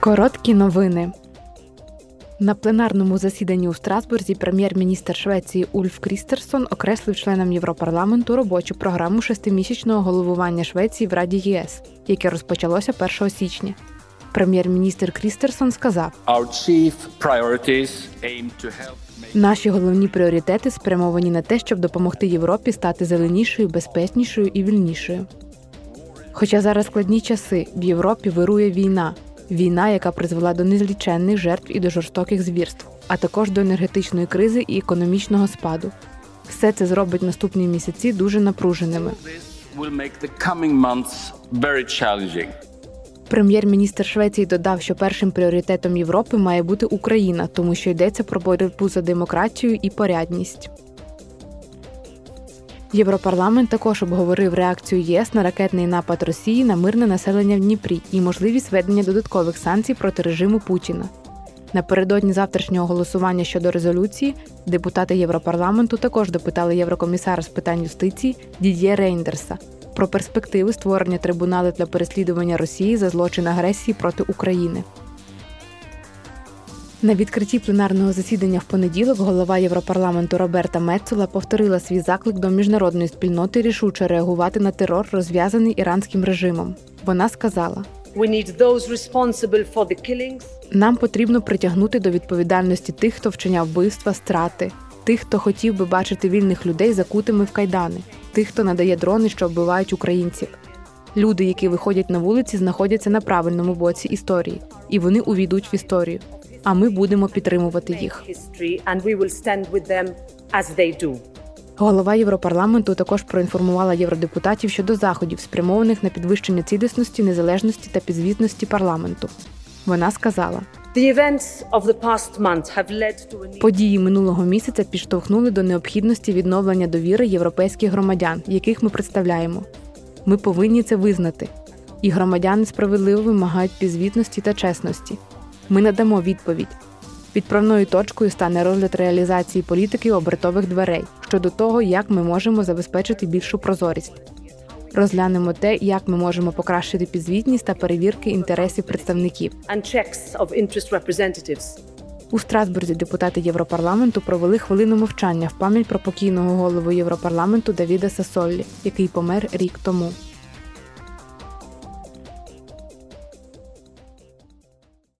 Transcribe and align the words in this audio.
Короткі 0.00 0.54
новини. 0.54 1.12
На 2.40 2.54
пленарному 2.54 3.18
засіданні 3.18 3.68
у 3.68 3.74
Страсбурзі 3.74 4.34
прем'єр-міністр 4.34 5.16
Швеції 5.16 5.66
Ульф 5.72 5.98
Крістерсон 5.98 6.66
окреслив 6.70 7.16
членам 7.16 7.52
Європарламенту 7.52 8.36
робочу 8.36 8.74
програму 8.74 9.22
шестимісячного 9.22 10.02
головування 10.02 10.64
Швеції 10.64 11.08
в 11.08 11.12
Раді 11.12 11.38
ЄС, 11.38 11.82
яке 12.06 12.30
розпочалося 12.30 12.92
1 13.20 13.30
січня. 13.30 13.74
Прем'єр-міністр 14.32 15.12
Крістерсон 15.12 15.72
сказав: 15.72 16.12
наші 19.34 19.70
головні 19.70 20.08
пріоритети 20.08 20.70
спрямовані 20.70 21.30
на 21.30 21.42
те, 21.42 21.58
щоб 21.58 21.78
допомогти 21.78 22.26
Європі 22.26 22.72
стати 22.72 23.04
зеленішою, 23.04 23.68
безпечнішою 23.68 24.50
і 24.54 24.64
вільнішою. 24.64 25.26
Хоча 26.32 26.60
зараз 26.60 26.86
складні 26.86 27.20
часи, 27.20 27.66
в 27.76 27.84
Європі 27.84 28.30
вирує 28.30 28.70
війна. 28.70 29.14
Війна, 29.50 29.88
яка 29.88 30.12
призвела 30.12 30.54
до 30.54 30.64
незліченних 30.64 31.38
жертв 31.38 31.76
і 31.76 31.80
до 31.80 31.90
жорстоких 31.90 32.42
звірств, 32.42 32.86
а 33.08 33.16
також 33.16 33.50
до 33.50 33.60
енергетичної 33.60 34.26
кризи 34.26 34.64
і 34.68 34.78
економічного 34.78 35.48
спаду. 35.48 35.90
Все 36.48 36.72
це 36.72 36.86
зробить 36.86 37.22
наступні 37.22 37.66
місяці 37.66 38.12
дуже 38.12 38.40
напруженими. 38.40 39.10
Прем'єр-міністр 43.28 44.06
Швеції 44.06 44.46
додав, 44.46 44.82
що 44.82 44.94
першим 44.94 45.30
пріоритетом 45.30 45.96
Європи 45.96 46.36
має 46.36 46.62
бути 46.62 46.86
Україна, 46.86 47.46
тому 47.46 47.74
що 47.74 47.90
йдеться 47.90 48.24
про 48.24 48.40
боротьбу 48.40 48.88
за 48.88 49.02
демократію 49.02 49.78
і 49.82 49.90
порядність. 49.90 50.70
Європарламент 52.92 53.70
також 53.70 54.02
обговорив 54.02 54.54
реакцію 54.54 55.00
ЄС 55.00 55.34
на 55.34 55.42
ракетний 55.42 55.86
напад 55.86 56.22
Росії 56.22 56.64
на 56.64 56.76
мирне 56.76 57.06
населення 57.06 57.56
в 57.56 57.60
Дніпрі 57.60 58.00
і 58.12 58.20
можливість 58.20 58.72
введення 58.72 59.02
додаткових 59.02 59.58
санкцій 59.58 59.94
проти 59.94 60.22
режиму 60.22 60.60
Путіна. 60.60 61.04
Напередодні 61.72 62.32
завтрашнього 62.32 62.86
голосування 62.86 63.44
щодо 63.44 63.70
резолюції 63.70 64.34
депутати 64.66 65.16
Європарламенту 65.16 65.96
також 65.96 66.30
допитали 66.30 66.76
єврокомісара 66.76 67.42
з 67.42 67.48
питань 67.48 67.82
юстиції 67.82 68.36
Дід'є 68.60 68.96
Рейндерса 68.96 69.58
про 69.96 70.08
перспективи 70.08 70.72
створення 70.72 71.18
трибуналу 71.18 71.70
для 71.70 71.86
переслідування 71.86 72.56
Росії 72.56 72.96
за 72.96 73.08
злочин 73.08 73.46
агресії 73.46 73.96
проти 74.00 74.22
України. 74.22 74.84
На 77.02 77.14
відкритті 77.14 77.58
пленарного 77.58 78.12
засідання 78.12 78.58
в 78.58 78.64
понеділок 78.64 79.18
голова 79.18 79.58
Європарламенту 79.58 80.38
Роберта 80.38 80.80
Мецола 80.80 81.26
повторила 81.26 81.80
свій 81.80 82.00
заклик 82.00 82.38
до 82.38 82.50
міжнародної 82.50 83.08
спільноти 83.08 83.62
рішуче 83.62 84.06
реагувати 84.06 84.60
на 84.60 84.70
терор, 84.70 85.08
розв'язаний 85.12 85.72
іранським 85.72 86.24
режимом. 86.24 86.74
Вона 87.04 87.28
сказала: 87.28 87.84
нам 90.72 90.96
потрібно 90.96 91.42
притягнути 91.42 92.00
до 92.00 92.10
відповідальності 92.10 92.92
тих, 92.92 93.14
хто 93.14 93.30
вчиняв 93.30 93.66
вбивства, 93.66 94.14
страти, 94.14 94.72
тих, 95.04 95.20
хто 95.20 95.38
хотів 95.38 95.76
би 95.76 95.84
бачити 95.84 96.28
вільних 96.28 96.66
людей 96.66 96.92
закутими 96.92 97.44
в 97.44 97.50
кайдани, 97.50 98.00
тих, 98.32 98.48
хто 98.48 98.64
надає 98.64 98.96
дрони, 98.96 99.28
що 99.28 99.48
вбивають 99.48 99.92
українців. 99.92 100.48
Люди, 101.16 101.44
які 101.44 101.68
виходять 101.68 102.10
на 102.10 102.18
вулиці, 102.18 102.56
знаходяться 102.56 103.10
на 103.10 103.20
правильному 103.20 103.74
боці 103.74 104.08
історії, 104.08 104.60
і 104.88 104.98
вони 104.98 105.20
увійдуть 105.20 105.72
в 105.72 105.74
історію. 105.74 106.20
А 106.66 106.74
ми 106.74 106.90
будемо 106.90 107.28
підтримувати 107.28 107.98
їх. 108.00 108.24
Голова 111.76 112.14
Європарламенту 112.14 112.94
також 112.94 113.22
проінформувала 113.22 113.94
євродепутатів 113.94 114.70
щодо 114.70 114.94
заходів, 114.94 115.40
спрямованих 115.40 116.02
на 116.02 116.08
підвищення 116.08 116.62
цілісності, 116.62 117.22
незалежності 117.22 117.90
та 117.92 118.00
підзвітності 118.00 118.66
парламенту. 118.66 119.28
Вона 119.86 120.10
сказала: 120.10 120.60
події 123.60 123.98
минулого 123.98 124.44
місяця 124.44 124.84
підштовхнули 124.84 125.50
до 125.50 125.62
необхідності 125.62 126.32
відновлення 126.32 126.86
довіри 126.86 127.26
європейських 127.26 127.90
громадян, 127.90 128.42
яких 128.46 128.82
ми 128.82 128.88
представляємо. 128.88 129.62
Ми 130.24 130.36
повинні 130.36 130.82
це 130.82 130.96
визнати. 130.96 131.48
І 132.02 132.10
громадяни 132.10 132.66
справедливо 132.66 133.22
вимагають 133.22 133.72
підзвітності 133.78 134.40
та 134.40 134.54
чесності. 134.54 135.18
Ми 135.68 135.80
надамо 135.80 136.22
відповідь. 136.22 136.68
Відправною 137.36 137.86
точкою 137.86 138.30
стане 138.30 138.64
розгляд 138.64 138.94
реалізації 138.94 139.62
політики 139.62 140.12
обертових 140.12 140.68
дверей 140.68 141.04
щодо 141.20 141.50
того, 141.50 141.82
як 141.82 142.10
ми 142.10 142.22
можемо 142.22 142.64
забезпечити 142.64 143.26
більшу 143.26 143.58
прозорість. 143.58 144.12
Розглянемо 144.94 145.52
те, 145.52 145.76
як 145.76 146.08
ми 146.08 146.16
можемо 146.16 146.52
покращити 146.52 147.06
підзвітність 147.06 147.64
та 147.64 147.74
перевірки 147.74 148.30
інтересів 148.30 148.84
представників. 148.84 149.52
У 152.30 152.38
Страсбурзі 152.38 152.94
депутати 152.94 153.40
Європарламенту 153.40 154.20
провели 154.20 154.58
хвилину 154.58 154.96
мовчання 154.96 155.48
в 155.48 155.58
пам'ять 155.58 155.86
про 155.86 155.98
покійного 155.98 156.56
голову 156.56 156.92
Європарламенту 156.92 157.72
Давіда 157.72 158.10
Сасоллі, 158.10 158.64
який 158.84 159.08
помер 159.08 159.48
рік 159.52 159.80
тому. 159.82 160.12